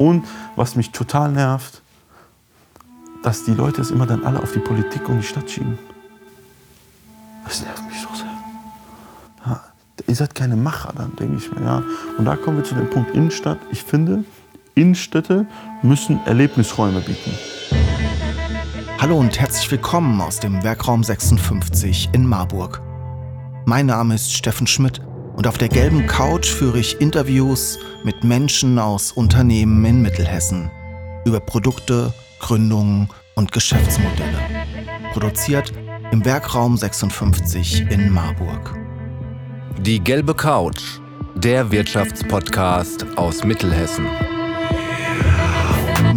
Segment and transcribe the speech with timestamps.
[0.00, 1.82] Und was mich total nervt,
[3.22, 5.78] dass die Leute es immer dann alle auf die Politik und die Stadt schieben.
[7.44, 8.32] Das nervt mich so sehr.
[9.44, 9.60] Ja,
[10.06, 11.60] ihr seid keine Macher dann, denke ich mir.
[11.60, 11.82] Ja.
[12.16, 13.58] Und da kommen wir zu dem Punkt Innenstadt.
[13.72, 14.24] Ich finde,
[14.74, 15.46] Innenstädte
[15.82, 17.32] müssen Erlebnisräume bieten.
[19.00, 22.80] Hallo und herzlich willkommen aus dem Werkraum 56 in Marburg.
[23.66, 25.02] Mein Name ist Steffen Schmidt
[25.40, 30.70] und auf der gelben Couch führe ich Interviews mit Menschen aus Unternehmen in Mittelhessen
[31.24, 34.38] über Produkte, Gründungen und Geschäftsmodelle.
[35.14, 35.72] Produziert
[36.10, 38.78] im Werkraum 56 in Marburg.
[39.78, 41.00] Die gelbe Couch,
[41.36, 44.04] der Wirtschaftspodcast aus Mittelhessen.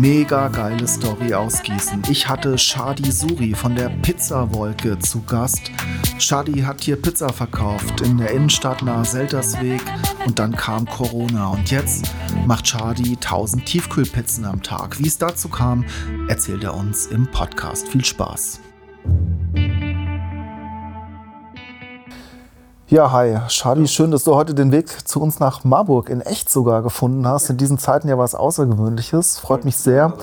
[0.04, 2.02] Mega geile Story aus Gießen.
[2.10, 5.72] Ich hatte Shadi Suri von der Pizzawolke zu Gast.
[6.20, 9.82] Shadi hat hier Pizza verkauft in der Innenstadt nahe Seltersweg
[10.26, 12.12] und dann kam Corona und jetzt
[12.46, 15.00] macht Shadi 1000 Tiefkühlpizzen am Tag.
[15.00, 15.86] Wie es dazu kam,
[16.28, 17.88] erzählt er uns im Podcast.
[17.88, 18.60] Viel Spaß.
[22.94, 23.40] Ja, hi.
[23.48, 27.28] Shadi, schön, dass du heute den Weg zu uns nach Marburg in echt sogar gefunden
[27.28, 27.50] hast.
[27.50, 29.40] In diesen Zeiten ja was Außergewöhnliches.
[29.40, 30.14] Freut mich sehr.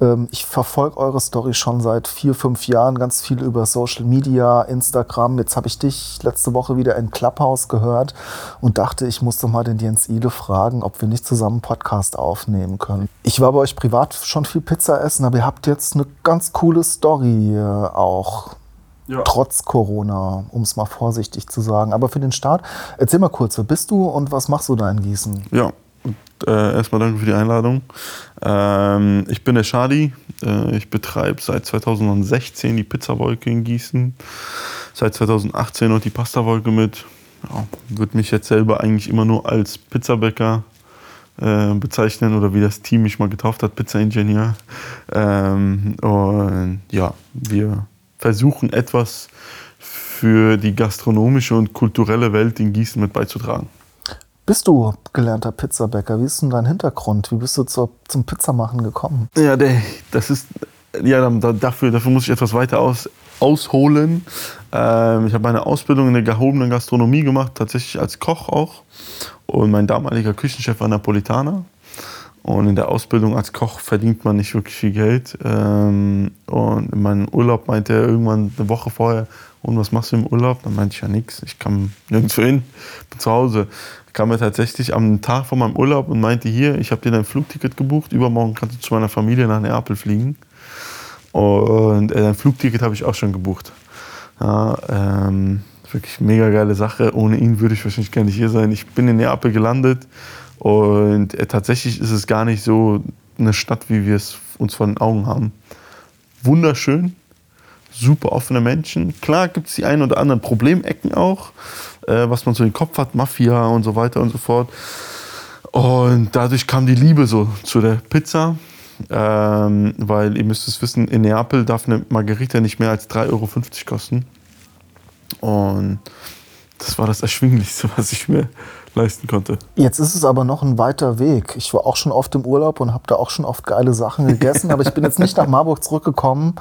[0.00, 4.62] Ähm, ich verfolge eure Story schon seit vier, fünf Jahren, ganz viel über Social Media,
[4.62, 5.36] Instagram.
[5.38, 8.14] Jetzt habe ich dich letzte Woche wieder in Clubhouse gehört
[8.60, 11.62] und dachte, ich muss doch mal den Jens Ide fragen, ob wir nicht zusammen einen
[11.62, 13.08] Podcast aufnehmen können.
[13.24, 16.52] Ich war bei euch privat schon viel Pizza essen, aber ihr habt jetzt eine ganz
[16.52, 18.54] coole Story äh, auch.
[19.08, 19.22] Ja.
[19.22, 21.92] Trotz Corona, um es mal vorsichtig zu sagen.
[21.92, 22.62] Aber für den Start,
[22.98, 25.44] erzähl mal kurz, wer bist du und was machst du da in Gießen?
[25.52, 25.72] Ja,
[26.46, 27.82] äh, erstmal danke für die Einladung.
[28.42, 30.12] Ähm, ich bin der Shadi.
[30.42, 34.14] Äh, ich betreibe seit 2016 die Pizzawolke in Gießen.
[34.92, 37.04] Seit 2018 noch die Pastawolke mit.
[37.48, 40.62] Ja, Würde mich jetzt selber eigentlich immer nur als Pizzabäcker
[41.40, 44.54] äh, bezeichnen oder wie das Team mich mal getauft hat, Pizza-Ingenieur.
[45.12, 47.86] Ähm, und ja, wir
[48.18, 49.28] versuchen etwas
[49.78, 53.68] für die gastronomische und kulturelle Welt in Gießen mit beizutragen.
[54.46, 56.20] Bist du gelernter Pizzabäcker?
[56.20, 57.32] Wie ist denn dein Hintergrund?
[57.32, 59.28] Wie bist du zur, zum Pizzamachen gekommen?
[59.36, 59.56] Ja,
[60.12, 60.46] das ist
[61.02, 63.10] ja dafür, dafür muss ich etwas weiter aus,
[63.40, 64.24] ausholen.
[64.72, 68.82] Ähm, ich habe meine Ausbildung in der gehobenen Gastronomie gemacht, tatsächlich als Koch auch.
[69.46, 71.64] Und mein damaliger Küchenchef war Napolitaner.
[72.46, 75.36] Und in der Ausbildung als Koch verdient man nicht wirklich viel Geld.
[75.44, 79.26] Ähm, und in meinem Urlaub meinte er irgendwann eine Woche vorher,
[79.62, 80.62] und was machst du im Urlaub?
[80.62, 82.62] Dann meinte ich ja nichts, ich kam nirgendwo hin,
[83.10, 83.66] bin zu Hause.
[84.12, 87.24] Kam er tatsächlich am Tag vor meinem Urlaub und meinte, hier, ich habe dir dein
[87.24, 90.36] Flugticket gebucht, übermorgen kannst du zu meiner Familie nach Neapel fliegen.
[91.32, 93.72] Und äh, dein Flugticket habe ich auch schon gebucht.
[94.38, 97.12] Ja, ähm, wirklich mega geile Sache.
[97.16, 98.70] Ohne ihn würde ich wahrscheinlich gar nicht hier sein.
[98.70, 100.06] Ich bin in Neapel gelandet
[100.58, 103.02] und äh, tatsächlich ist es gar nicht so
[103.38, 105.52] eine Stadt, wie wir es uns vor den Augen haben.
[106.42, 107.14] Wunderschön,
[107.92, 109.18] super offene Menschen.
[109.20, 111.52] Klar gibt es die ein oder anderen Problemecken auch,
[112.06, 114.70] äh, was man so im Kopf hat, Mafia und so weiter und so fort.
[115.72, 118.56] Und dadurch kam die Liebe so zu der Pizza.
[119.10, 123.28] Ähm, weil ihr müsst es wissen, in Neapel darf eine Margarita nicht mehr als 3,50
[123.30, 123.48] Euro
[123.84, 124.24] kosten.
[125.40, 125.98] Und
[126.78, 128.48] das war das Erschwinglichste, was ich mir
[128.96, 129.58] leisten konnte.
[129.76, 131.54] Jetzt ist es aber noch ein weiter Weg.
[131.56, 134.26] Ich war auch schon oft im Urlaub und habe da auch schon oft geile Sachen
[134.26, 136.54] gegessen, aber ich bin jetzt nicht nach Marburg zurückgekommen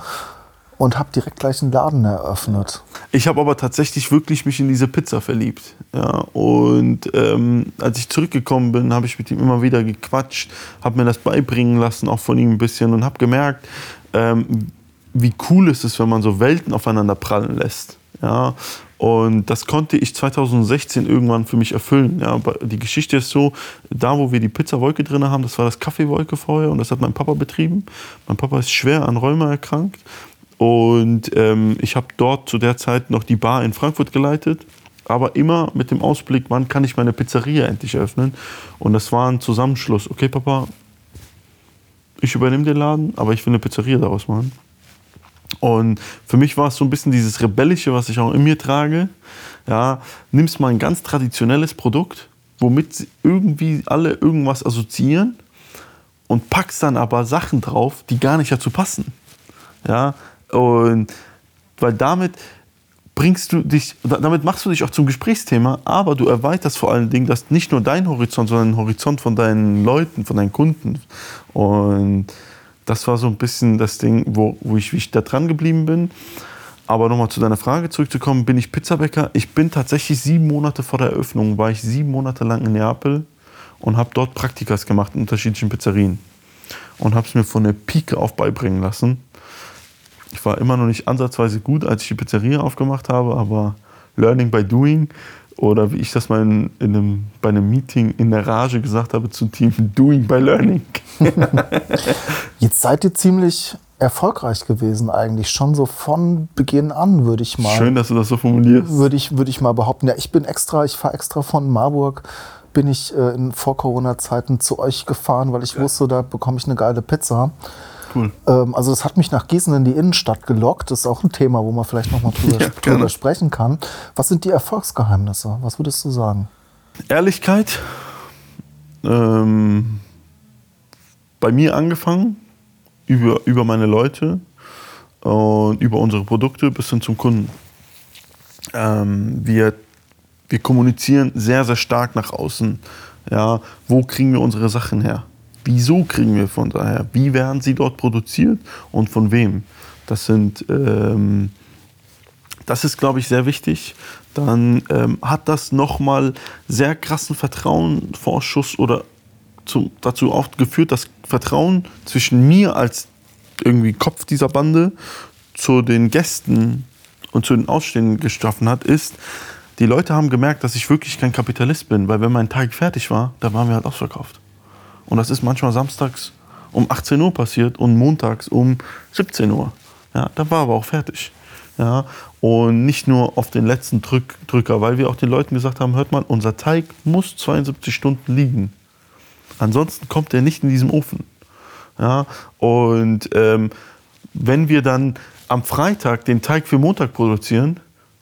[0.77, 2.83] und habe direkt gleich einen Laden eröffnet.
[3.11, 5.61] Ich habe aber tatsächlich wirklich mich in diese Pizza verliebt.
[5.93, 10.51] Ja, und ähm, als ich zurückgekommen bin, habe ich mit ihm immer wieder gequatscht,
[10.83, 13.65] habe mir das beibringen lassen, auch von ihm ein bisschen und habe gemerkt,
[14.13, 14.67] ähm,
[15.13, 17.97] wie cool es ist, wenn man so Welten aufeinander prallen lässt.
[18.25, 18.55] Ja,
[18.97, 22.19] und das konnte ich 2016 irgendwann für mich erfüllen.
[22.21, 23.53] Ja, die Geschichte ist so,
[23.91, 27.01] da wo wir die Pizzawolke drin haben, das war das Kaffeewolke vorher und das hat
[27.01, 27.85] mein Papa betrieben.
[28.27, 29.99] Mein Papa ist schwer an Rheuma erkrankt
[30.57, 34.65] und ähm, ich habe dort zu der Zeit noch die Bar in Frankfurt geleitet,
[35.05, 38.33] aber immer mit dem Ausblick, wann kann ich meine Pizzeria endlich öffnen.
[38.79, 40.09] Und das war ein Zusammenschluss.
[40.09, 40.67] Okay, Papa,
[42.21, 44.51] ich übernehme den Laden, aber ich will eine Pizzeria daraus machen.
[45.59, 48.57] Und für mich war es so ein bisschen dieses Rebellische, was ich auch in mir
[48.57, 49.09] trage.
[49.67, 52.29] Ja, nimmst mal ein ganz traditionelles Produkt,
[52.59, 55.35] womit irgendwie alle irgendwas assoziieren
[56.27, 59.11] und packst dann aber Sachen drauf, die gar nicht dazu passen.
[59.87, 60.15] Ja,
[60.51, 61.13] und
[61.79, 62.33] weil damit
[63.15, 67.09] bringst du dich, damit machst du dich auch zum Gesprächsthema, aber du erweiterst vor allen
[67.09, 70.99] Dingen das nicht nur dein Horizont, sondern den Horizont von deinen Leuten, von deinen Kunden.
[71.53, 72.27] Und
[72.85, 76.11] das war so ein bisschen das Ding, wo, wo ich, ich da dran geblieben bin.
[76.87, 79.31] Aber nochmal zu deiner Frage zurückzukommen, bin ich Pizzabäcker?
[79.33, 83.25] Ich bin tatsächlich sieben Monate vor der Eröffnung, war ich sieben Monate lang in Neapel
[83.79, 86.19] und habe dort Praktikas gemacht in unterschiedlichen Pizzerien
[86.99, 89.23] und habe es mir von der Pike auf beibringen lassen.
[90.31, 93.75] Ich war immer noch nicht ansatzweise gut, als ich die Pizzeria aufgemacht habe, aber
[94.15, 95.09] Learning by Doing
[95.57, 99.13] oder wie ich das mal in, in einem, bei einem Meeting in der Rage gesagt
[99.13, 100.81] habe zum Team, Doing by Learning.
[102.59, 107.77] Jetzt seid ihr ziemlich erfolgreich gewesen eigentlich, schon so von Beginn an, würde ich mal.
[107.77, 108.89] Schön, dass du das so formulierst.
[108.91, 110.07] Würde ich, würde ich mal behaupten.
[110.07, 112.23] Ja, ich bin extra, ich fahre extra von Marburg,
[112.73, 116.75] bin ich äh, in Vor-Corona-Zeiten zu euch gefahren, weil ich wusste, da bekomme ich eine
[116.75, 117.51] geile Pizza.
[118.15, 118.31] Cool.
[118.47, 120.89] Ähm, also das hat mich nach Gießen in die Innenstadt gelockt.
[120.89, 123.79] Das ist auch ein Thema, wo man vielleicht nochmal drüber, Ja, drüber sprechen kann.
[124.15, 125.57] Was sind die Erfolgsgeheimnisse?
[125.61, 126.47] Was würdest du sagen?
[127.09, 127.79] Ehrlichkeit.
[129.03, 129.99] Ähm,
[131.39, 132.37] bei mir angefangen,
[133.05, 134.39] über, über meine Leute
[135.21, 137.49] und über unsere Produkte bis hin zum Kunden.
[138.73, 139.73] Ähm, wir,
[140.49, 142.79] wir kommunizieren sehr, sehr stark nach außen.
[143.29, 145.23] Ja, wo kriegen wir unsere Sachen her?
[145.65, 147.07] Wieso kriegen wir von daher?
[147.11, 148.59] Wie werden sie dort produziert
[148.91, 149.63] und von wem?
[150.05, 151.49] Das sind ähm,
[152.65, 153.95] das ist, glaube ich, sehr wichtig.
[154.33, 156.33] Dann ähm, hat das nochmal
[156.67, 159.03] sehr krassen Vertrauenvorschuss oder
[159.65, 163.07] zu, dazu auch geführt, dass Vertrauen zwischen mir als
[163.63, 164.91] irgendwie Kopf dieser Bande
[165.53, 166.85] zu den Gästen
[167.31, 169.15] und zu den Ausstehenden geschaffen hat, ist,
[169.79, 173.11] die Leute haben gemerkt, dass ich wirklich kein Kapitalist bin, weil wenn mein Teig fertig
[173.11, 174.39] war, da waren wir halt ausverkauft.
[175.07, 176.31] Und das ist manchmal samstags
[176.71, 178.77] um 18 Uhr passiert und montags um
[179.13, 179.71] 17 Uhr.
[180.13, 181.31] Ja, da war aber auch fertig.
[181.77, 182.05] Ja,
[182.39, 185.95] und nicht nur auf den letzten Drück, Drücker, weil wir auch den Leuten gesagt haben,
[185.95, 188.71] hört mal, unser Teig muss 72 Stunden liegen.
[189.59, 191.25] Ansonsten kommt er nicht in diesem Ofen.
[191.99, 192.25] Ja,
[192.59, 193.71] und ähm,
[194.33, 195.15] wenn wir dann
[195.47, 197.79] am Freitag den Teig für Montag produzieren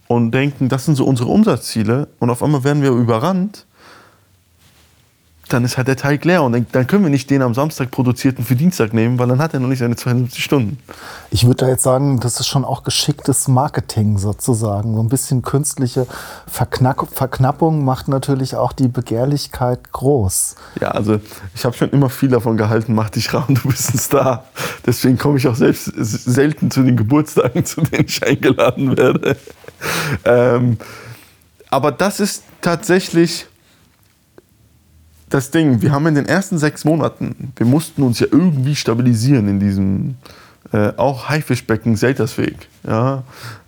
[0.07, 3.65] und denken, das sind so unsere Umsatzziele und auf einmal werden wir überrannt,
[5.49, 8.43] dann ist halt der Teig leer und dann, können wir nicht den am Samstag produzierten
[8.43, 10.79] für Dienstag nehmen, weil dann hat er noch nicht seine 72 Stunden.
[11.31, 14.95] Ich würde da jetzt sagen, das ist schon auch geschicktes Marketing sozusagen.
[14.95, 16.07] So ein bisschen künstliche
[16.47, 20.55] Verknack Verknappung macht natürlich auch die Begehrlichkeit groß.
[20.81, 21.19] Ja, also
[21.53, 24.45] ich habe schon immer viel davon gehalten, mach dich rar und du bist ein Star.
[24.85, 29.37] Deswegen komme ich auch selbst selten zu den Geburtstagen, zu denen ich eingeladen werde.
[30.23, 30.77] Ähm,
[31.69, 33.47] aber das ist tatsächlich
[35.33, 35.81] das Ding.
[35.81, 40.15] Wir haben in den ersten sechs Monaten, wir mussten uns ja irgendwie stabilisieren in diesem
[40.71, 42.67] äh, auch Haifischbecken Seltersweg.
[42.85, 43.23] Ja?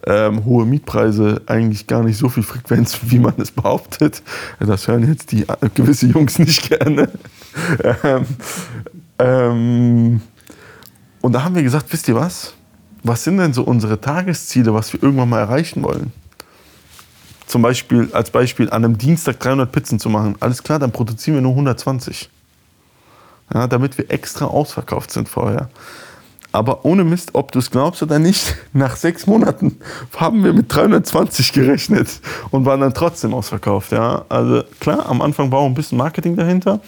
[0.06, 4.22] Ähm, hohe Mietpreise, eigentlich gar nicht so viel Frequenz, wie man es behauptet.
[4.60, 7.10] Das hören jetzt die äh, gewisse Jungs nicht gerne.
[8.04, 8.26] ähm,
[9.20, 10.22] ähm,
[11.22, 12.54] und da haben wir gesagt, wisst ihr was?
[13.04, 16.12] Was sind denn so unsere Tagesziele, was wir irgendwann mal erreichen wollen?
[17.48, 20.36] Zum Beispiel, als Beispiel, an einem Dienstag 300 Pizzen zu machen.
[20.40, 22.30] Alles klar, dann produzieren wir nur 120.
[23.54, 25.70] Ja, damit wir extra ausverkauft sind vorher.
[26.56, 29.78] Aber ohne Mist, ob du es glaubst oder nicht, nach sechs Monaten
[30.16, 33.92] haben wir mit 320 gerechnet und waren dann trotzdem ausverkauft.
[33.92, 34.24] Ja?
[34.30, 36.80] Also klar, am Anfang war auch ein bisschen Marketing dahinter,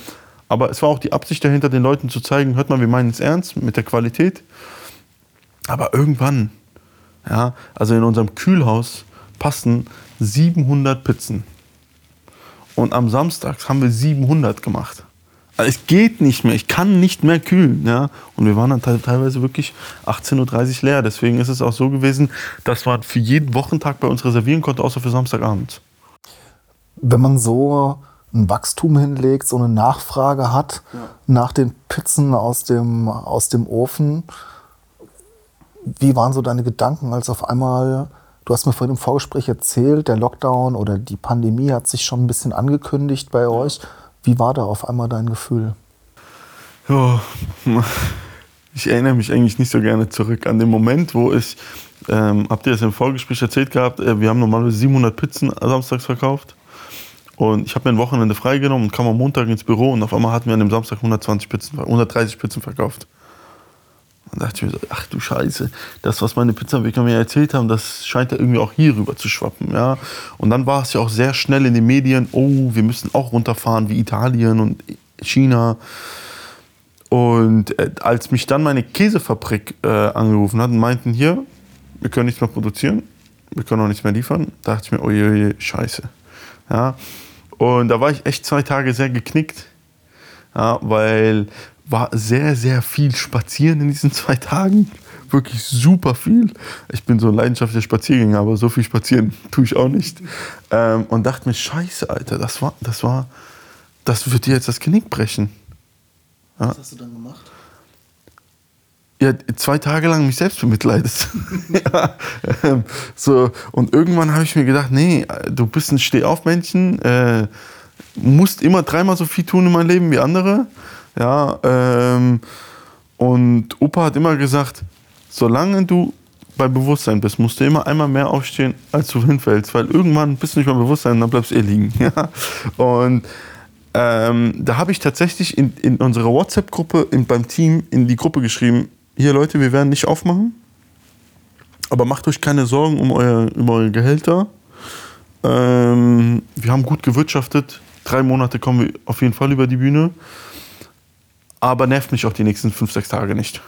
[0.47, 3.09] aber es war auch die Absicht dahinter, den Leuten zu zeigen, hört mal, wir meinen
[3.09, 4.41] es ernst mit der Qualität.
[5.67, 6.49] Aber irgendwann,
[7.29, 9.03] ja, also in unserem Kühlhaus
[9.37, 9.87] passen
[10.19, 11.43] 700 Pizzen.
[12.75, 15.03] Und am Samstag haben wir 700 gemacht.
[15.57, 17.83] Also es geht nicht mehr, ich kann nicht mehr kühlen.
[17.85, 18.09] Ja?
[18.35, 19.73] Und wir waren dann te- teilweise wirklich
[20.05, 21.01] 18.30 Uhr leer.
[21.01, 22.29] Deswegen ist es auch so gewesen,
[22.63, 25.81] dass man für jeden Wochentag bei uns reservieren konnte, außer für Samstagabend.
[26.97, 27.97] Wenn man so
[28.33, 30.83] ein Wachstum hinlegt, so eine Nachfrage hat
[31.25, 34.23] nach den Pizzen aus dem, aus dem Ofen,
[35.99, 38.09] wie waren so deine Gedanken, als auf einmal,
[38.47, 42.23] du hast mir vorhin im Vorgespräch erzählt, der Lockdown oder die Pandemie hat sich schon
[42.23, 43.81] ein bisschen angekündigt bei euch.
[44.23, 45.75] Wie war da auf einmal dein Gefühl?
[46.87, 47.21] Ja,
[48.73, 51.57] ich erinnere mich eigentlich nicht so gerne zurück an den Moment, wo ich,
[52.07, 56.05] ähm, habt ihr das im Vorgespräch erzählt gehabt, äh, wir haben normalerweise 700 Pizzen samstags
[56.05, 56.55] verkauft.
[57.35, 60.13] Und ich habe mir ein Wochenende freigenommen und kam am Montag ins Büro und auf
[60.13, 63.07] einmal hatten wir an dem Samstag 120 Pizzen, 130 Pizzen verkauft.
[64.31, 67.67] Und dachte ich mir so, ach du Scheiße, das, was meine Pizzaentwickler mir erzählt haben,
[67.67, 69.71] das scheint ja irgendwie auch hier rüber zu schwappen.
[69.71, 69.97] Ja?
[70.37, 73.31] Und dann war es ja auch sehr schnell in den Medien, oh, wir müssen auch
[73.31, 74.83] runterfahren wie Italien und
[75.21, 75.77] China.
[77.09, 81.43] Und äh, als mich dann meine Käsefabrik äh, angerufen hat und meinten, hier,
[82.01, 83.03] wir können nichts mehr produzieren,
[83.55, 86.03] wir können auch nichts mehr liefern, dachte ich mir, oje, oje scheiße.
[86.69, 86.95] Ja?
[87.57, 89.65] Und da war ich echt zwei Tage sehr geknickt,
[90.57, 91.47] ja, weil
[91.85, 94.91] war sehr, sehr viel spazieren in diesen zwei Tagen.
[95.29, 96.51] Wirklich super viel.
[96.91, 100.21] Ich bin so ein leidenschaftlicher Spaziergänger, aber so viel spazieren tue ich auch nicht.
[100.71, 103.27] Ähm, und dachte mir, scheiße, Alter, das war, das war,
[104.03, 105.49] das wird dir jetzt das Genick brechen.
[106.57, 107.51] Was hast du dann gemacht?
[109.19, 111.27] ja, zwei Tage lang mich selbst bemitleidet.
[111.69, 112.15] ja,
[112.63, 112.83] ähm,
[113.15, 117.47] so, und irgendwann habe ich mir gedacht, nee, du bist ein Stehaufmännchen, äh,
[118.15, 120.67] musst immer dreimal so viel tun in meinem Leben wie andere.
[121.17, 122.39] Ja, ähm,
[123.17, 124.83] und Opa hat immer gesagt,
[125.29, 126.13] solange du
[126.57, 130.55] bei Bewusstsein bist, musst du immer einmal mehr aufstehen, als du hinfällst, weil irgendwann bist
[130.55, 131.93] du nicht mehr Bewusstsein und dann bleibst du eh liegen.
[131.99, 132.29] Ja?
[132.77, 133.23] Und
[133.93, 138.89] ähm, da habe ich tatsächlich in, in unserer WhatsApp-Gruppe beim Team in die Gruppe geschrieben,
[139.15, 140.53] hier Leute, wir werden nicht aufmachen,
[141.89, 144.47] aber macht euch keine Sorgen um, euer, um eure Gehälter.
[145.43, 150.11] Ähm, wir haben gut gewirtschaftet, drei Monate kommen wir auf jeden Fall über die Bühne,
[151.59, 153.61] aber nervt mich auch die nächsten fünf, sechs Tage nicht.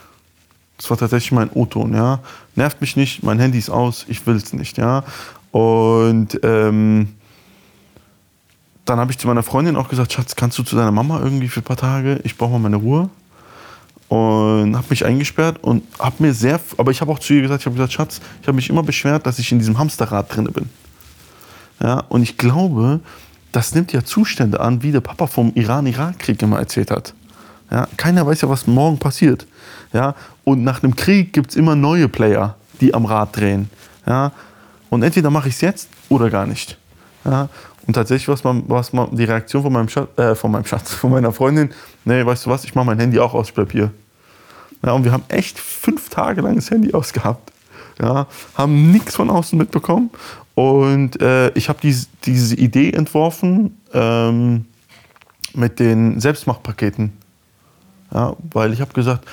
[0.77, 2.19] Das war tatsächlich mein O-Ton, ja.
[2.55, 5.03] Nervt mich nicht, mein Handy ist aus, ich will es nicht, ja.
[5.51, 7.15] Und ähm,
[8.85, 11.49] dann habe ich zu meiner Freundin auch gesagt, Schatz, kannst du zu deiner Mama irgendwie
[11.49, 12.21] für ein paar Tage?
[12.23, 13.09] Ich brauche mal meine Ruhe.
[14.07, 17.61] Und habe mich eingesperrt und habe mir sehr, aber ich habe auch zu ihr gesagt,
[17.61, 20.45] ich habe gesagt, Schatz, ich habe mich immer beschwert, dass ich in diesem Hamsterrad drin
[20.45, 20.69] bin.
[21.79, 23.01] Ja, und ich glaube,
[23.51, 27.13] das nimmt ja Zustände an, wie der Papa vom Iran-Irak-Krieg immer erzählt hat.
[27.71, 29.45] Ja, keiner weiß ja, was morgen passiert.
[29.93, 33.69] Ja, und nach einem Krieg gibt es immer neue Player, die am Rad drehen.
[34.07, 34.31] Ja,
[34.89, 36.77] und entweder mache ich es jetzt oder gar nicht.
[37.25, 37.49] Ja,
[37.85, 40.65] und tatsächlich war es mal, was mal die Reaktion von meinem, Schatz, äh, von meinem
[40.65, 41.71] Schatz, von meiner Freundin,
[42.05, 43.91] nee, weißt du was, ich mache mein Handy auch aus, ich bleib hier.
[44.85, 47.51] Ja, und wir haben echt fünf Tage lang das Handy ausgehabt.
[48.01, 50.09] Ja, haben nichts von außen mitbekommen.
[50.59, 54.65] Und äh, ich habe diese, diese Idee entworfen ähm,
[55.53, 57.13] mit den Selbstmachpaketen.
[58.13, 59.25] Ja, weil ich habe gesagt,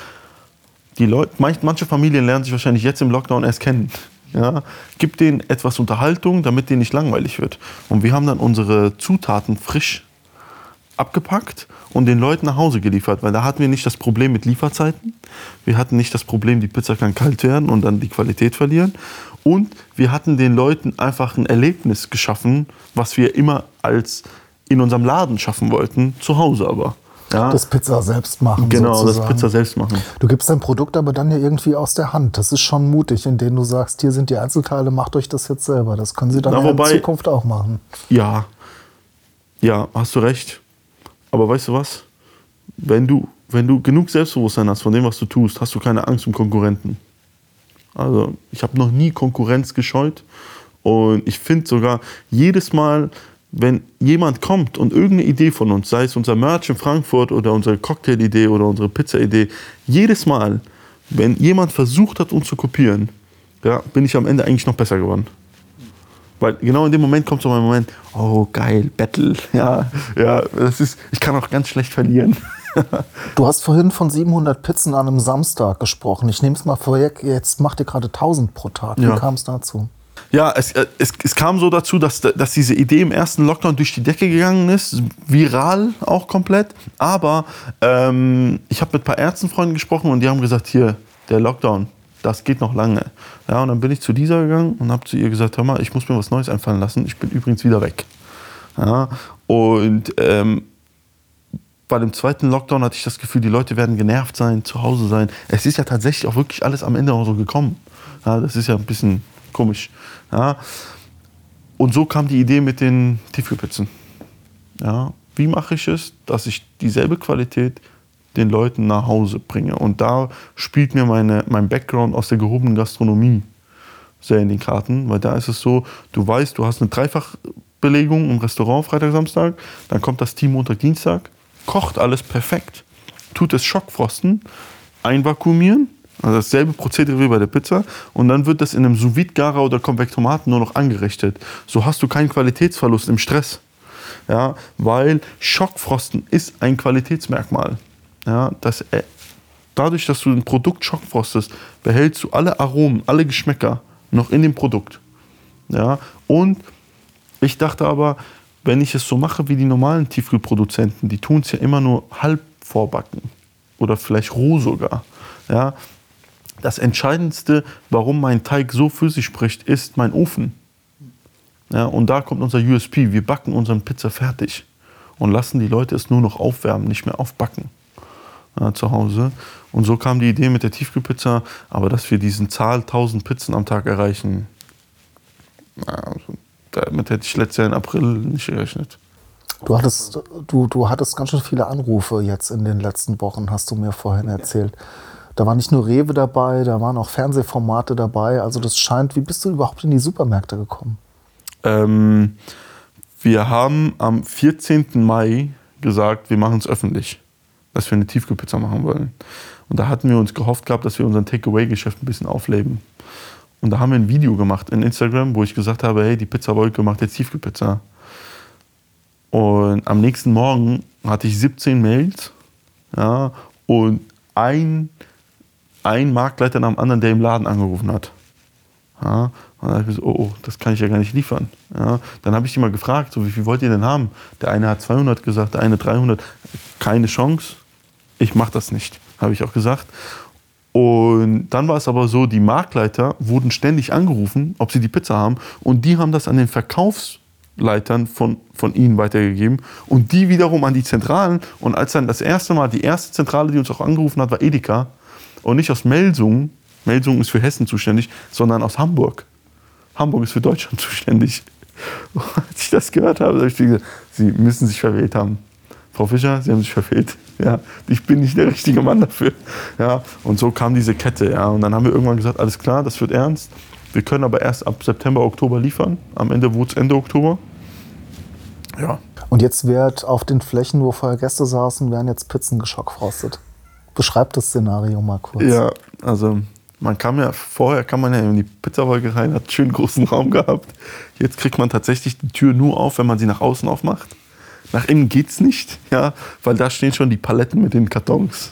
[0.97, 3.91] die Leute, manche Familien lernen sich wahrscheinlich jetzt im Lockdown erst kennen.
[4.31, 4.63] Ja,
[4.99, 7.59] gib denen etwas Unterhaltung, damit denen nicht langweilig wird.
[7.89, 10.05] Und wir haben dann unsere Zutaten frisch
[10.95, 14.45] abgepackt und den Leuten nach Hause geliefert, weil da hatten wir nicht das Problem mit
[14.45, 15.13] Lieferzeiten.
[15.65, 18.93] Wir hatten nicht das Problem, die Pizza kann kalt werden und dann die Qualität verlieren.
[19.47, 24.23] Und wir hatten den Leuten einfach ein Erlebnis geschaffen, was wir immer als
[24.67, 26.95] in unserem Laden schaffen wollten, zu Hause aber.
[27.31, 27.49] Ja.
[27.51, 28.67] Das Pizza selbst machen.
[28.67, 29.27] Genau, sozusagen.
[29.27, 29.97] das Pizza selbst machen.
[30.19, 32.37] Du gibst dein Produkt aber dann ja irgendwie aus der Hand.
[32.37, 35.63] Das ist schon mutig, indem du sagst, hier sind die Einzelteile, macht euch das jetzt
[35.65, 35.95] selber.
[35.95, 37.79] Das können sie dann Na, ja wobei- in Zukunft auch machen.
[38.09, 38.45] Ja,
[39.61, 40.59] ja, hast du recht.
[41.31, 42.03] Aber weißt du was?
[42.77, 46.05] Wenn du, wenn du genug Selbstbewusstsein hast von dem, was du tust, hast du keine
[46.07, 46.97] Angst um Konkurrenten.
[47.97, 50.23] Also ich habe noch nie Konkurrenz gescheut.
[50.83, 51.99] Und ich finde sogar
[52.29, 53.09] jedes Mal,
[53.51, 57.51] wenn jemand kommt und irgendeine Idee von uns, sei es unser Merch in Frankfurt oder
[57.51, 59.47] unsere Cocktail-Idee oder unsere Pizza-Idee,
[59.87, 60.61] jedes Mal,
[61.09, 63.09] wenn jemand versucht hat, uns zu kopieren,
[63.63, 65.25] ja, bin ich am Ende eigentlich noch besser geworden.
[66.39, 69.33] Weil genau in dem Moment kommt so mein Moment, oh geil, Battle.
[69.53, 72.37] Ja, ja, das ist, ich kann auch ganz schlecht verlieren.
[73.35, 76.29] Du hast vorhin von 700 Pizzen an einem Samstag gesprochen.
[76.29, 78.97] Ich nehme es mal vorweg, jetzt macht ihr gerade 1000 pro Tag.
[78.97, 79.15] Wie Ja.
[79.17, 79.89] kam es dazu?
[80.31, 83.75] Ja, es, äh, es, es kam so dazu, dass, dass diese Idee im ersten Lockdown
[83.75, 86.67] durch die Decke gegangen ist, viral auch komplett.
[86.97, 87.45] Aber
[87.81, 90.95] ähm, ich habe mit ein paar Ärztenfreunden gesprochen und die haben gesagt, hier,
[91.29, 91.87] der Lockdown,
[92.23, 93.05] das geht noch lange.
[93.47, 95.79] Ja, und dann bin ich zu dieser gegangen und habe zu ihr gesagt, hör mal,
[95.81, 97.05] ich muss mir was Neues einfallen lassen.
[97.05, 98.03] Ich bin übrigens wieder weg.
[98.75, 99.07] Ja,
[99.47, 100.63] und ähm,
[101.87, 105.07] bei dem zweiten Lockdown hatte ich das Gefühl, die Leute werden genervt sein, zu Hause
[105.07, 105.29] sein.
[105.47, 107.77] Es ist ja tatsächlich auch wirklich alles am Ende auch so gekommen.
[108.25, 109.21] Ja, das ist ja ein bisschen
[109.53, 109.89] komisch.
[110.31, 110.57] Ja.
[111.77, 113.87] Und so kam die Idee mit den Tiefkühlpizzen.
[114.81, 115.13] Ja.
[115.35, 117.79] Wie mache ich es, dass ich dieselbe Qualität
[118.35, 119.75] den Leuten nach Hause bringe?
[119.75, 123.43] Und da spielt mir meine, mein Background aus der gehobenen Gastronomie
[124.19, 128.31] sehr in den Karten, weil da ist es so, du weißt, du hast eine Dreifachbelegung
[128.31, 129.53] im Restaurant Freitag, Samstag,
[129.89, 131.29] dann kommt das Team Montag, Dienstag,
[131.67, 132.83] kocht alles perfekt,
[133.35, 134.41] tut es Schockfrosten,
[135.03, 135.89] einvakuumieren,
[136.23, 137.83] also dasselbe Prozedere wie bei der Pizza,
[138.13, 141.37] und dann wird das in einem sous garer oder Konvektomaten nur noch angerichtet.
[141.67, 143.59] So hast du keinen Qualitätsverlust im Stress.
[144.27, 147.77] Ja, weil Schockfrosten ist ein Qualitätsmerkmal.
[148.25, 149.03] Ja, das, äh,
[149.75, 151.51] dadurch, dass du ein Produkt schockfrostest,
[151.83, 153.81] behältst du alle Aromen, alle Geschmäcker
[154.11, 154.99] noch in dem Produkt.
[155.69, 156.57] Ja, und
[157.39, 158.17] ich dachte aber,
[158.67, 162.03] wenn ich es so mache wie die normalen Tiefkühlproduzenten, die tun es ja immer nur
[162.11, 163.21] halb vorbacken
[163.79, 165.03] oder vielleicht roh sogar.
[165.47, 165.73] Ja,
[166.61, 170.53] das Entscheidendste, warum mein Teig so für sich spricht, ist mein Ofen.
[171.71, 173.11] Ja, und da kommt unser USP.
[173.11, 174.65] Wir backen unseren Pizza fertig
[175.17, 177.69] und lassen die Leute es nur noch aufwärmen, nicht mehr aufbacken
[178.59, 179.31] ja, zu Hause.
[179.71, 183.53] Und so kam die Idee mit der Tiefkühlpizza, aber dass wir diesen Zahl 1000 Pizzen
[183.53, 184.47] am Tag erreichen,
[185.85, 186.37] also,
[186.71, 188.97] damit hätte ich letztes Jahr im April nicht gerechnet.
[189.65, 193.71] Du hattest, du, du hattest ganz schön viele Anrufe jetzt in den letzten Wochen, hast
[193.71, 194.73] du mir vorhin erzählt.
[195.35, 198.41] Da war nicht nur Rewe dabei, da waren auch Fernsehformate dabei.
[198.41, 200.97] Also das scheint, wie bist du überhaupt in die Supermärkte gekommen?
[201.63, 202.37] Ähm,
[203.21, 204.87] wir haben am 14.
[204.95, 205.49] Mai
[205.81, 207.21] gesagt, wir machen es öffentlich,
[207.73, 209.13] dass wir eine Tiefkühlpizza machen wollen.
[209.69, 212.81] Und da hatten wir uns gehofft gehabt, dass wir unseren Takeaway-Geschäft ein bisschen aufleben.
[213.61, 216.25] Und da haben wir ein Video gemacht in Instagram, wo ich gesagt habe, hey, die
[216.25, 217.81] Pizzawolke macht jetzt Tiefkühlpizza.
[219.31, 222.31] Und am nächsten Morgen hatte ich 17 Mails
[222.95, 223.31] ja,
[223.65, 224.01] und
[224.35, 224.89] ein,
[225.83, 228.11] ein Marktleiter nach dem anderen, der im Laden angerufen hat.
[229.03, 231.49] Ja, und dann habe ich gesagt, oh, oh, das kann ich ja gar nicht liefern.
[231.77, 234.11] Ja, dann habe ich die mal gefragt, so, wie viel wollt ihr denn haben?
[234.41, 236.23] Der eine hat 200 gesagt, der eine 300.
[236.79, 237.55] Keine Chance,
[238.19, 239.85] ich mache das nicht, habe ich auch gesagt.
[240.77, 245.15] Und dann war es aber so, die Marktleiter wurden ständig angerufen, ob sie die Pizza
[245.15, 245.37] haben.
[245.61, 249.59] Und die haben das an den Verkaufsleitern von, von ihnen weitergegeben.
[249.87, 251.39] Und die wiederum an die Zentralen.
[251.59, 254.39] Und als dann das erste Mal, die erste Zentrale, die uns auch angerufen hat, war
[254.39, 254.85] Edeka.
[255.41, 256.51] Und nicht aus Melsungen.
[256.85, 259.25] Melsungen ist für Hessen zuständig, sondern aus Hamburg.
[259.95, 261.41] Hamburg ist für Deutschland zuständig.
[262.13, 265.39] Und als ich das gehört habe, habe ich gesagt, Sie müssen sich verwählt haben.
[265.97, 267.17] Frau Fischer, Sie haben sich verfehlt.
[267.39, 269.31] Ja, ich bin nicht der richtige Mann dafür.
[269.79, 271.31] Ja, und so kam diese Kette.
[271.31, 273.49] Ja, und dann haben wir irgendwann gesagt, alles klar, das wird ernst.
[273.93, 275.97] Wir können aber erst ab September, Oktober liefern.
[276.13, 277.39] Am Ende wurde es Ende Oktober.
[278.79, 278.99] Ja.
[279.29, 283.39] Und jetzt wird auf den Flächen, wo vorher Gäste saßen, werden jetzt Pizzen geschockfrostet.
[283.95, 285.45] Beschreib das Szenario mal kurz.
[285.45, 285.71] Ja,
[286.03, 286.37] also
[286.79, 290.03] man kam ja, vorher kam man ja in die Pizzawolke rein, hat einen schönen großen
[290.03, 290.67] Raum gehabt.
[291.17, 294.09] Jetzt kriegt man tatsächlich die Tür nur auf, wenn man sie nach außen aufmacht.
[294.73, 298.51] Nach innen geht's nicht, ja, weil da stehen schon die Paletten mit den Kartons,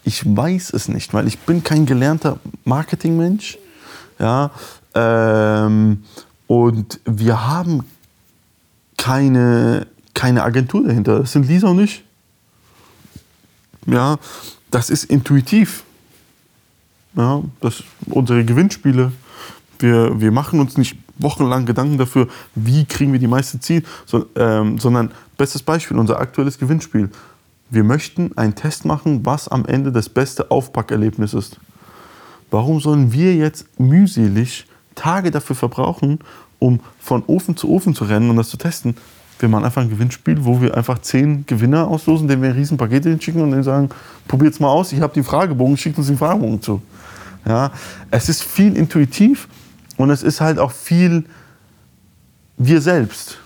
[0.04, 3.58] Ich weiß es nicht, weil ich bin kein gelernter Marketingmensch.
[4.18, 4.50] Ja,
[4.94, 6.04] ähm,
[6.46, 7.84] und wir haben
[8.96, 11.20] keine, keine Agentur dahinter.
[11.20, 12.04] Das sind Lisa und ich.
[13.86, 14.18] Ja,
[14.70, 15.84] das ist intuitiv.
[17.16, 19.12] Ja, das unsere Gewinnspiele.
[19.78, 24.26] Wir, wir machen uns nicht wochenlang Gedanken dafür, wie kriegen wir die meiste Ziel, so,
[24.36, 27.10] ähm, sondern bestes Beispiel, unser aktuelles Gewinnspiel.
[27.70, 31.58] Wir möchten einen Test machen, was am Ende das beste Aufpackerlebnis ist.
[32.50, 36.18] Warum sollen wir jetzt mühselig Tage dafür verbrauchen,
[36.58, 38.96] um von Ofen zu Ofen zu rennen und das zu testen?
[39.38, 42.76] Wir machen einfach ein Gewinnspiel, wo wir einfach zehn Gewinner auslosen, denen wir ein riesen
[42.76, 43.88] Paket hinschicken und denen sagen,
[44.28, 46.82] probiert's mal aus, ich habe den Fragebogen, schickt uns den Fragebogen zu.
[47.46, 47.72] Ja,
[48.10, 49.48] es ist viel intuitiv
[49.96, 51.24] und es ist halt auch viel
[52.56, 53.38] wir selbst.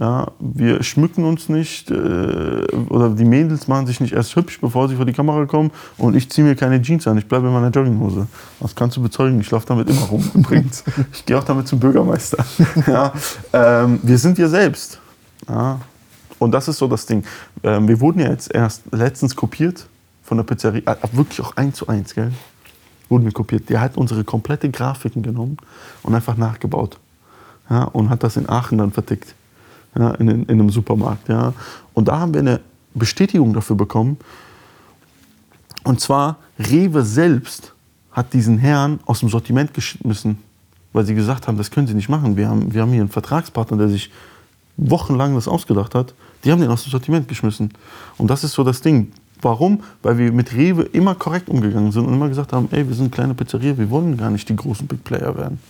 [0.00, 4.88] Ja, wir schmücken uns nicht äh, oder die Mädels machen sich nicht erst hübsch, bevor
[4.88, 7.52] sie vor die Kamera kommen und ich ziehe mir keine Jeans an, ich bleibe in
[7.52, 8.28] meiner Jogginghose.
[8.60, 10.84] Das kannst du bezeugen, ich laufe damit immer rum übrigens.
[11.12, 12.44] Ich gehe auch damit zum Bürgermeister.
[12.86, 13.12] Ja,
[13.52, 15.00] ähm, wir sind wir selbst.
[15.48, 15.80] Ja,
[16.38, 17.24] und das ist so das Ding.
[17.64, 19.88] Ähm, wir wurden ja jetzt erst letztens kopiert
[20.22, 22.30] von der Pizzeria, äh, wirklich auch eins zu eins, gell?
[23.08, 23.68] Wurden wir kopiert.
[23.68, 25.56] Der hat unsere komplette Grafiken genommen
[26.02, 26.98] und einfach nachgebaut.
[27.70, 29.34] Ja, und hat das in Aachen dann vertickt
[29.98, 31.28] ja, in, in einem Supermarkt.
[31.28, 31.52] Ja.
[31.94, 32.60] Und da haben wir eine
[32.94, 34.18] Bestätigung dafür bekommen.
[35.84, 37.72] Und zwar, Rewe selbst
[38.12, 40.38] hat diesen Herrn aus dem Sortiment geschmissen,
[40.92, 42.36] weil sie gesagt haben, das können sie nicht machen.
[42.36, 44.10] Wir haben, wir haben hier einen Vertragspartner, der sich
[44.76, 46.14] wochenlang das ausgedacht hat.
[46.44, 47.72] Die haben den aus dem Sortiment geschmissen.
[48.16, 49.12] Und das ist so das Ding.
[49.42, 49.82] Warum?
[50.02, 53.06] Weil wir mit Rewe immer korrekt umgegangen sind und immer gesagt haben, ey, wir sind
[53.06, 55.60] eine kleine Pizzeria, wir wollen gar nicht die großen Big Player werden.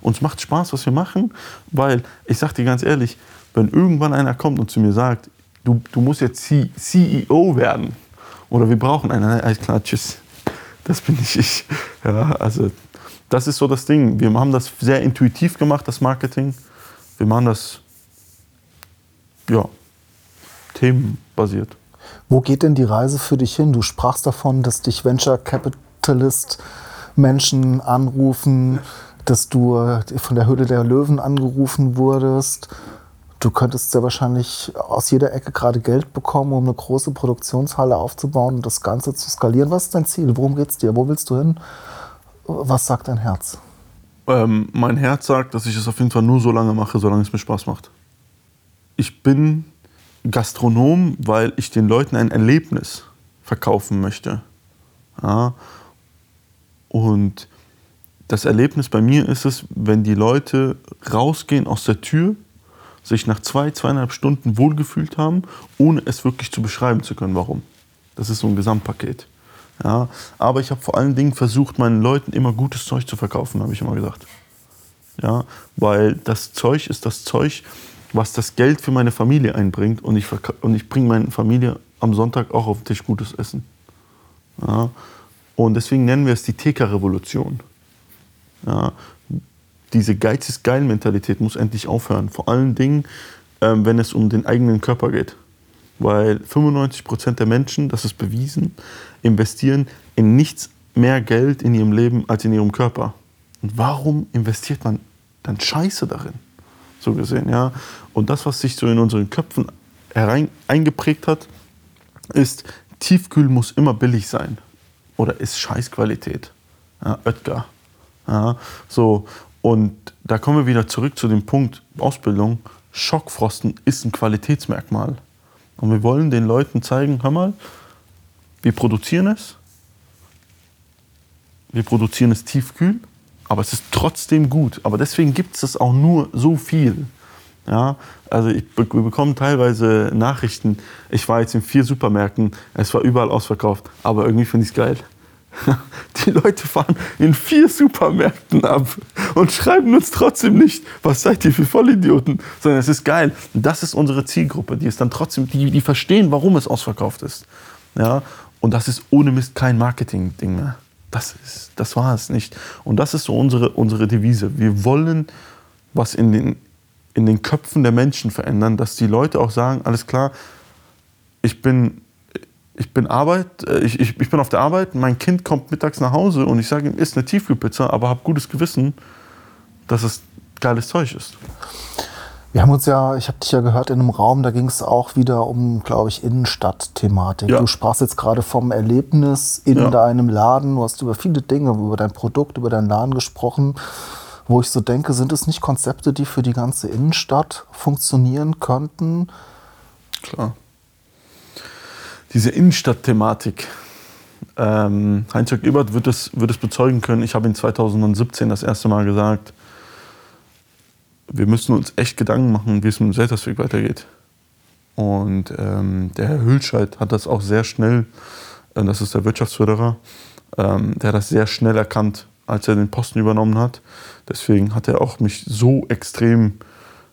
[0.00, 1.32] Uns macht Spaß, was wir machen,
[1.70, 3.16] weil, ich sag dir ganz ehrlich,
[3.54, 5.30] wenn irgendwann einer kommt und zu mir sagt,
[5.64, 7.94] du, du musst jetzt C CEO werden
[8.50, 10.18] oder wir brauchen einen, alles klar, tschüss.
[10.84, 11.64] Das bin nicht ich.
[12.04, 12.70] Ja, also
[13.28, 14.18] das ist so das Ding.
[14.18, 16.54] Wir haben das sehr intuitiv gemacht, das Marketing.
[17.18, 17.80] Wir machen das,
[19.48, 19.64] ja,
[20.74, 21.76] themenbasiert.
[22.28, 23.72] Wo geht denn die Reise für dich hin?
[23.72, 26.62] Du sprachst davon, dass dich Venture Capitalist
[27.16, 28.78] Menschen anrufen,
[29.24, 32.68] dass du äh, von der Höhle der Löwen angerufen wurdest.
[33.38, 38.56] Du könntest sehr wahrscheinlich aus jeder Ecke gerade Geld bekommen, um eine große Produktionshalle aufzubauen
[38.56, 39.70] und das Ganze zu skalieren.
[39.70, 40.36] Was ist dein Ziel?
[40.36, 40.94] Worum geht es dir?
[40.94, 41.58] Wo willst du hin?
[42.44, 43.58] Was sagt dein Herz?
[44.28, 47.22] Ähm, mein Herz sagt, dass ich es auf jeden Fall nur so lange mache, solange
[47.22, 47.90] es mir Spaß macht.
[48.96, 49.64] Ich bin
[50.30, 53.04] Gastronom, weil ich den Leuten ein Erlebnis
[53.42, 54.42] verkaufen möchte.
[55.22, 55.54] Ja?
[56.88, 57.48] Und
[58.28, 60.76] das Erlebnis bei mir ist es, wenn die Leute
[61.12, 62.36] rausgehen aus der Tür,
[63.02, 65.42] sich nach zwei, zweieinhalb Stunden wohlgefühlt haben,
[65.76, 67.62] ohne es wirklich zu beschreiben zu können, warum.
[68.14, 69.26] Das ist so ein Gesamtpaket.
[69.82, 70.08] Ja,
[70.38, 73.72] aber ich habe vor allen Dingen versucht, meinen Leuten immer gutes Zeug zu verkaufen, habe
[73.72, 74.26] ich immer gesagt.
[75.20, 75.44] Ja,
[75.76, 77.64] weil das Zeug ist das Zeug,
[78.12, 80.26] was das Geld für meine Familie einbringt und ich,
[80.60, 83.64] und ich bringe meine Familie am Sonntag auch auf den Tisch gutes Essen.
[84.66, 84.90] Ja,
[85.56, 87.60] und deswegen nennen wir es die TK-Revolution.
[88.66, 88.92] Ja,
[89.92, 92.28] diese Geiz ist geil Mentalität muss endlich aufhören.
[92.28, 93.04] Vor allen Dingen,
[93.60, 95.36] ähm, wenn es um den eigenen Körper geht.
[95.98, 98.74] Weil 95 Prozent der Menschen, das ist bewiesen,
[99.22, 103.14] investieren in nichts mehr Geld in ihrem Leben als in ihrem Körper.
[103.60, 105.00] Und warum investiert man
[105.42, 106.34] dann Scheiße darin?
[107.02, 107.72] So gesehen, ja.
[108.14, 109.66] Und das, was sich so in unseren Köpfen
[110.14, 111.48] herein, eingeprägt hat,
[112.32, 112.64] ist,
[113.00, 114.58] Tiefkühl muss immer billig sein.
[115.16, 116.52] Oder ist Scheißqualität.
[117.04, 117.66] Ja, Oetker.
[118.28, 118.56] Ja,
[118.88, 119.26] so.
[119.62, 122.58] Und da kommen wir wieder zurück zu dem Punkt Ausbildung.
[122.92, 125.16] Schockfrosten ist ein Qualitätsmerkmal.
[125.78, 127.52] Und wir wollen den Leuten zeigen, hör mal,
[128.62, 129.56] wir produzieren es.
[131.72, 133.00] Wir produzieren es tiefkühl,
[133.52, 134.80] aber es ist trotzdem gut.
[134.82, 137.04] Aber deswegen gibt es auch nur so viel.
[137.66, 137.96] Ja,
[138.30, 140.78] also ich, wir bekommen teilweise Nachrichten.
[141.10, 144.74] Ich war jetzt in vier Supermärkten, es war überall ausverkauft, aber irgendwie finde ich es
[144.74, 144.96] geil.
[146.24, 148.88] Die Leute fahren in vier Supermärkten ab
[149.34, 153.32] und schreiben uns trotzdem nicht, was seid ihr für Vollidioten, sondern es ist geil.
[153.52, 157.44] Das ist unsere Zielgruppe, die ist dann trotzdem, die, die verstehen, warum es ausverkauft ist.
[157.96, 158.22] Ja,
[158.60, 160.78] und das ist ohne Mist kein Marketing-Ding mehr.
[161.12, 162.56] Das, ist, das war es nicht.
[162.82, 164.58] Und das ist so unsere, unsere Devise.
[164.58, 165.28] Wir wollen
[165.94, 166.56] was in den,
[167.14, 170.32] in den Köpfen der Menschen verändern, dass die Leute auch sagen, alles klar,
[171.42, 172.00] ich bin
[172.74, 176.00] ich bin Arbeit, äh, ich, ich, ich bin auf der Arbeit, mein Kind kommt mittags
[176.00, 178.94] nach Hause und ich sage ihm, isst eine Tiefkühlpizza, aber habe gutes Gewissen,
[179.88, 180.22] dass es
[180.60, 181.36] geiles Zeug ist.
[182.52, 184.82] Wir haben uns ja, ich habe dich ja gehört in einem Raum, da ging es
[184.82, 187.48] auch wieder um, glaube ich, Innenstadt-Thematik.
[187.48, 187.58] Ja.
[187.58, 189.90] Du sprachst jetzt gerade vom Erlebnis in ja.
[189.90, 190.76] deinem Laden.
[190.76, 193.74] Du hast über viele Dinge, über dein Produkt, über deinen Laden gesprochen,
[194.48, 199.28] wo ich so denke, sind es nicht Konzepte, die für die ganze Innenstadt funktionieren könnten?
[200.22, 200.54] Klar
[202.34, 203.68] diese Innenstadtthematik.
[204.56, 207.22] Ähm, Heinz-Jörg Ebert wird es, wird es bezeugen können.
[207.22, 209.52] Ich habe ihn 2017 das erste Mal gesagt,
[211.28, 214.06] wir müssen uns echt Gedanken machen, wie es mit dem Seltersweg weitergeht.
[214.94, 218.06] Und ähm, der Herr Hülscheid hat das auch sehr schnell,
[218.74, 219.96] äh, das ist der Wirtschaftsförderer,
[220.58, 223.80] ähm, der hat das sehr schnell erkannt, als er den Posten übernommen hat.
[224.28, 226.58] Deswegen hat er auch mich so extrem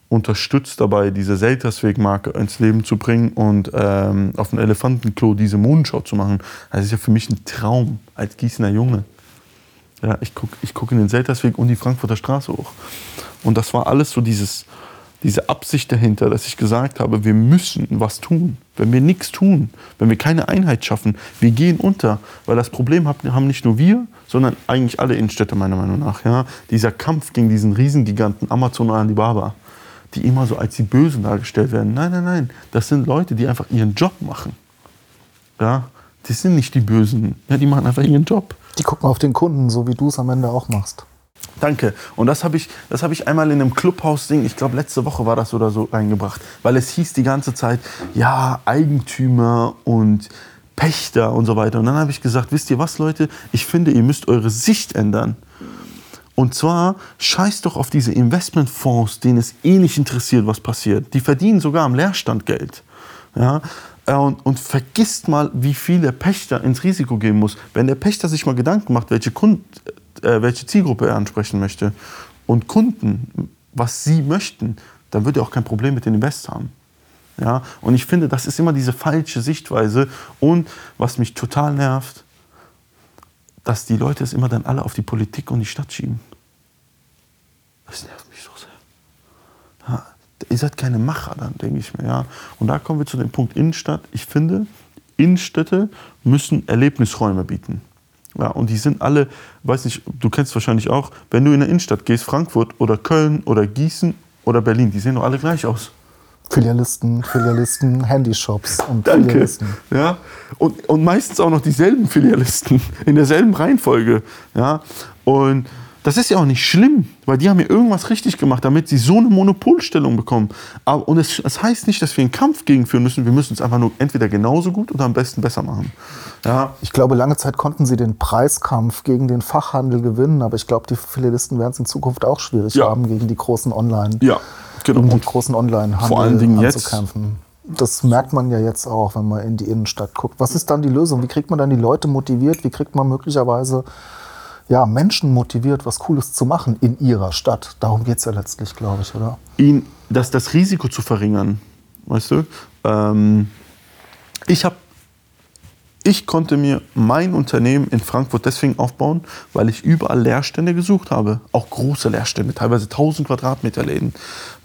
[0.09, 6.01] unterstützt dabei, diese Seltersweg-Marke ins Leben zu bringen und ähm, auf dem Elefantenklo diese Mondschau
[6.01, 6.39] zu machen.
[6.71, 9.03] Das ist ja für mich ein Traum als Gießener Junge.
[10.01, 12.71] Ja, ich gucke ich guck in den Seltersweg und die Frankfurter Straße hoch.
[13.43, 14.65] Und das war alles so dieses,
[15.23, 18.58] diese Absicht dahinter, dass ich gesagt habe, wir müssen was tun.
[18.75, 22.19] Wenn wir nichts tun, wenn wir keine Einheit schaffen, wir gehen unter.
[22.45, 26.25] Weil das Problem haben nicht nur wir, sondern eigentlich alle Innenstädte meiner Meinung nach.
[26.25, 26.45] Ja?
[26.69, 29.56] Dieser Kampf gegen diesen Riesengiganten Amazon und Alibaba
[30.13, 31.93] die immer so als die Bösen dargestellt werden.
[31.93, 32.49] Nein, nein, nein.
[32.71, 34.56] Das sind Leute, die einfach ihren Job machen.
[35.60, 35.89] Ja,
[36.28, 37.36] die sind nicht die Bösen.
[37.47, 38.56] Ja, die machen einfach ihren Job.
[38.78, 41.06] Die gucken auf den Kunden, so wie du es am Ende auch machst.
[41.59, 41.93] Danke.
[42.15, 45.35] Und das habe ich, hab ich einmal in einem Clubhaus-Ding, ich glaube letzte Woche war
[45.35, 46.41] das oder so, reingebracht.
[46.63, 47.79] Weil es hieß die ganze Zeit,
[48.13, 50.29] ja, Eigentümer und
[50.75, 51.79] Pächter und so weiter.
[51.79, 53.27] Und dann habe ich gesagt, wisst ihr was, Leute?
[53.51, 55.35] Ich finde, ihr müsst eure Sicht ändern.
[56.35, 61.13] Und zwar scheiß doch auf diese Investmentfonds, denen es eh nicht interessiert, was passiert.
[61.13, 62.81] Die verdienen sogar am Leerstand Geld.
[63.35, 63.61] Ja?
[64.05, 67.57] Äh, und, und vergisst mal, wie viel der Pächter ins Risiko gehen muss.
[67.73, 69.61] Wenn der Pächter sich mal Gedanken macht, welche, Kund,
[70.23, 71.93] äh, welche Zielgruppe er ansprechen möchte
[72.47, 74.77] und Kunden, was sie möchten,
[75.12, 76.71] dann wird er auch kein Problem mit den Invest haben.
[77.39, 77.63] Ja?
[77.82, 80.10] Und ich finde, das ist immer diese falsche Sichtweise.
[80.39, 82.23] Und was mich total nervt,
[83.63, 86.19] dass die Leute es immer dann alle auf die Politik und die Stadt schieben.
[87.86, 89.88] Das nervt mich so sehr.
[89.88, 90.05] Ja,
[90.49, 92.08] ihr seid keine Macher dann, denke ich mir.
[92.08, 92.25] Ja.
[92.60, 94.01] Und da kommen wir zu dem Punkt Innenstadt.
[94.12, 94.65] Ich finde,
[95.17, 95.89] Innenstädte
[96.23, 97.82] müssen Erlebnisräume bieten.
[98.39, 99.28] Ja, und die sind alle,
[99.63, 103.41] weiß nicht, du kennst wahrscheinlich auch, wenn du in der Innenstadt gehst, Frankfurt oder Köln
[103.45, 105.91] oder Gießen oder Berlin, die sehen doch alle gleich aus.
[106.49, 109.30] Filialisten, Filialisten, Handyshops und Danke.
[109.30, 109.67] Filialisten.
[109.91, 110.17] Ja,
[110.58, 114.23] und, und meistens auch noch dieselben Filialisten in derselben Reihenfolge.
[114.56, 114.82] Ja,
[115.25, 115.67] und
[116.03, 118.97] das ist ja auch nicht schlimm, weil die haben ja irgendwas richtig gemacht, damit sie
[118.97, 120.49] so eine Monopolstellung bekommen.
[120.85, 123.25] Aber, und es, das heißt nicht, dass wir einen Kampf gegenführen müssen.
[123.25, 125.91] Wir müssen es einfach nur entweder genauso gut oder am besten besser machen.
[126.45, 130.67] Ja, Ich glaube, lange Zeit konnten sie den Preiskampf gegen den Fachhandel gewinnen, aber ich
[130.67, 132.89] glaube, die Filialisten werden es in Zukunft auch schwierig Ja.
[132.89, 134.39] haben, gegen die großen Online, ja
[134.85, 135.01] genau.
[135.01, 137.35] gegen den großen Online-Handel Vor allen Dingen jetzt- anzukämpfen.
[137.71, 140.39] Das merkt man ja jetzt auch, wenn man in die Innenstadt guckt.
[140.39, 141.21] Was ist dann die Lösung?
[141.21, 142.63] Wie kriegt man dann die Leute motiviert?
[142.63, 143.83] Wie kriegt man möglicherweise
[144.69, 147.75] ja, Menschen motiviert, was Cooles zu machen in ihrer Stadt?
[147.79, 149.38] Darum geht es ja letztlich, glaube ich, oder?
[149.58, 151.60] ihn, das, das Risiko zu verringern.
[152.05, 152.45] Weißt du?
[152.84, 153.49] Ähm,
[154.47, 154.75] ich habe
[156.03, 161.41] ich konnte mir mein Unternehmen in Frankfurt deswegen aufbauen, weil ich überall Leerstände gesucht habe.
[161.51, 164.13] Auch große Leerstände, teilweise 1000 Quadratmeter Läden.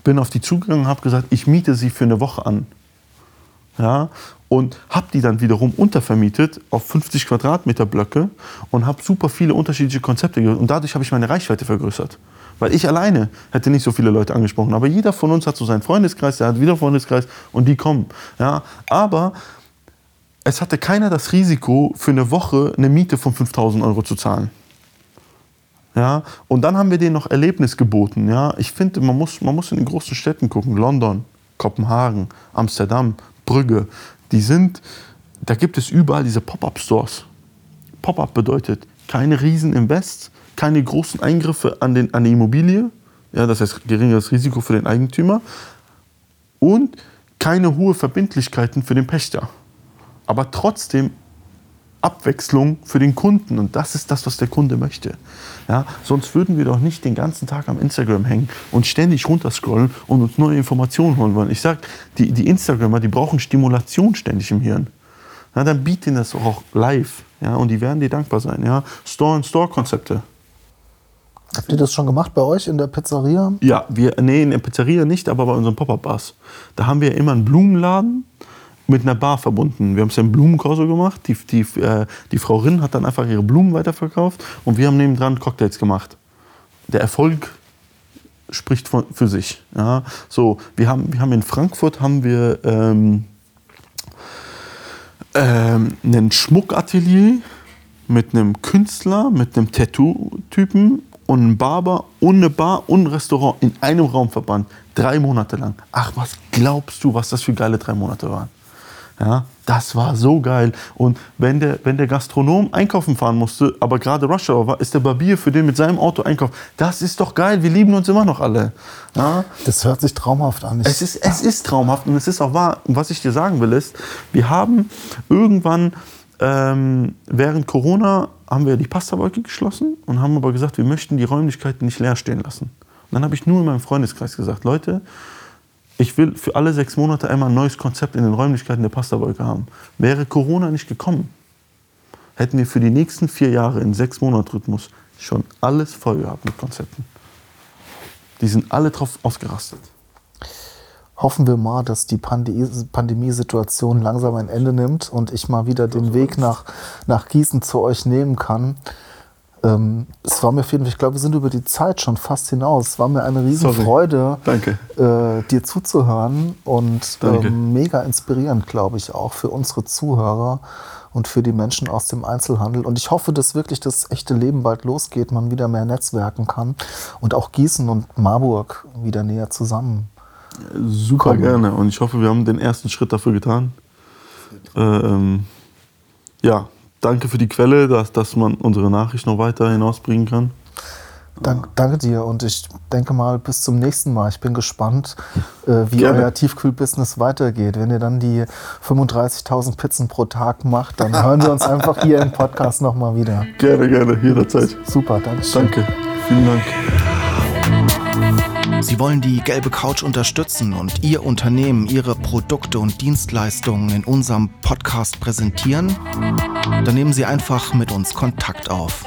[0.05, 2.67] Bin auf die zugegangen und habe gesagt, ich miete sie für eine Woche an.
[3.79, 4.09] Ja,
[4.49, 8.31] und habe die dann wiederum untervermietet auf 50 Quadratmeter Blöcke
[8.71, 12.19] und habe super viele unterschiedliche Konzepte ge- und dadurch habe ich meine Reichweite vergrößert.
[12.61, 15.65] Weil ich alleine hätte nicht so viele Leute angesprochen, aber jeder von uns hat so
[15.65, 18.07] seinen Freundeskreis, der hat wieder Freundeskreis und die kommen.
[18.39, 19.33] Ja, aber
[20.45, 24.51] es hatte keiner das Risiko, für eine Woche eine Miete von 5000 Euro zu zahlen.
[25.97, 28.29] Ja, und dann haben wir denen noch Erlebnis geboten.
[28.29, 30.77] Ja, ich finde, man muss, man muss in den großen Städten gucken.
[30.77, 31.25] London,
[31.57, 33.15] Kopenhagen, Amsterdam,
[33.46, 33.87] Brügge.
[34.33, 34.83] Die sind,
[35.44, 37.24] da gibt es überall diese Pop-up-Stores.
[38.02, 42.90] Pop-up bedeutet keine Rieseninvests, keine großen Eingriffe an, den, an die Immobilie.
[43.33, 45.40] Ja, das heißt geringeres Risiko für den Eigentümer.
[46.59, 46.96] Und
[47.38, 49.50] keine hohe Verbindlichkeiten für den Pächter.
[50.26, 51.11] Aber trotzdem
[52.05, 53.59] Abwechslung für den Kunden.
[53.59, 55.14] Und das ist das, was der Kunde möchte.
[55.69, 59.90] Ja, sonst würden wir doch nicht den ganzen Tag am Instagram hängen und ständig runterscrollen
[60.07, 61.51] und uns neue Informationen holen wollen.
[61.51, 61.79] Ich sag,
[62.19, 64.88] die, die Instagramer, die brauchen Stimulation ständig im Hirn.
[65.55, 67.23] Ja, dann biet ihnen das auch live.
[67.40, 68.62] Ja, und die werden dir dankbar sein.
[68.64, 70.23] Ja, Store-in-Store-Konzepte.
[71.57, 73.53] Habt ihr das schon gemacht bei euch in der Pizzeria?
[73.61, 76.35] Ja, wir, nee, in der Pizzeria nicht, aber bei unseren Pop-Up-Bars.
[76.75, 78.25] Da haben wir immer einen Blumenladen
[78.87, 79.97] mit einer Bar verbunden.
[79.97, 81.20] Wir haben es ja im Blumenkorso gemacht.
[81.27, 84.97] Die, die, äh, die Frau Rinn hat dann einfach ihre Blumen weiterverkauft und wir haben
[84.97, 86.16] nebendran Cocktails gemacht.
[86.88, 87.51] Der Erfolg
[88.51, 89.62] spricht von, für sich.
[89.75, 93.25] Ja, so, wir, haben, wir haben in Frankfurt haben wir ähm,
[95.35, 97.38] ähm, einen Schmuckatelier
[98.07, 103.62] mit einem Künstler, mit einem Tattoo-Typen und einem Barber und eine Bar und ein Restaurant
[103.62, 104.68] in einem Raum verbannt.
[104.94, 105.75] Drei Monate lang.
[105.90, 108.49] Ach, was glaubst du, was das für geile drei Monate waren?
[109.20, 110.72] Ja, das war so geil.
[110.96, 114.92] Und wenn der, wenn der Gastronom einkaufen fahren musste, aber gerade Rush Hour war, ist
[114.92, 116.53] der Barbier für den mit seinem Auto einkaufen.
[116.77, 117.62] Das ist doch geil.
[117.62, 118.72] Wir lieben uns immer noch alle.
[119.14, 120.81] Ja, Das hört sich traumhaft an.
[120.81, 122.81] Es ist, es ist traumhaft und es ist auch wahr.
[122.85, 123.94] Und was ich dir sagen will, ist,
[124.33, 124.90] wir haben
[125.29, 125.92] irgendwann
[126.40, 131.24] ähm, während Corona haben wir die Pasta-Wolke geschlossen und haben aber gesagt, wir möchten die
[131.24, 132.64] Räumlichkeiten nicht leer stehen lassen.
[132.64, 135.00] Und dann habe ich nur in meinem Freundeskreis gesagt, Leute,
[135.96, 139.44] ich will für alle sechs Monate einmal ein neues Konzept in den Räumlichkeiten der Pasta-Wolke
[139.44, 139.66] haben.
[139.98, 141.30] Wäre Corona nicht gekommen,
[142.35, 146.59] hätten wir für die nächsten vier Jahre in sechs Monat-Rhythmus schon alles voll gehabt mit
[146.59, 147.04] Konzepten.
[148.40, 149.78] Die sind alle drauf ausgerastet.
[151.16, 155.87] hoffen wir mal, dass die Pande- Pandemiesituation langsam ein Ende nimmt und ich mal wieder
[155.87, 156.64] den Weg nach,
[157.07, 158.76] nach Gießen zu euch nehmen kann.
[159.64, 162.16] Ähm, es war mir auf jeden Fall, ich glaube, wir sind über die Zeit schon
[162.16, 162.88] fast hinaus.
[162.88, 169.33] Es war mir eine Riesenfreude, äh, dir zuzuhören und ähm, mega inspirierend, glaube ich, auch
[169.33, 170.61] für unsere Zuhörer
[171.12, 172.85] und für die Menschen aus dem Einzelhandel.
[172.85, 176.74] Und ich hoffe, dass wirklich das echte Leben bald losgeht, man wieder mehr netzwerken kann
[177.20, 180.09] und auch Gießen und Marburg wieder näher zusammen
[180.87, 181.42] Super kommen.
[181.42, 183.72] gerne und ich hoffe, wir haben den ersten Schritt dafür getan.
[184.77, 185.46] Äh, ähm,
[186.42, 186.68] ja,
[187.05, 190.51] danke für die Quelle, dass, dass man unsere Nachricht noch weiter hinausbringen kann.
[191.43, 194.29] Dank, danke dir und ich denke mal bis zum nächsten Mal.
[194.29, 195.17] Ich bin gespannt,
[195.67, 196.21] äh, wie Gerne.
[196.21, 197.77] euer Tiefkühlbusiness weitergeht.
[197.77, 198.45] Wenn ihr dann die
[198.87, 203.45] 35.000 Pizzen pro Tag macht, dann hören wir uns einfach hier im Podcast nochmal wieder.
[203.59, 204.77] Gerne, gerne, jederzeit.
[204.87, 205.43] Super, danke.
[205.53, 205.87] Danke.
[206.29, 207.13] Vielen Dank.
[208.85, 214.51] Sie wollen die gelbe Couch unterstützen und Ihr Unternehmen, Ihre Produkte und Dienstleistungen in unserem
[214.61, 215.97] Podcast präsentieren?
[216.85, 219.07] Dann nehmen Sie einfach mit uns Kontakt auf.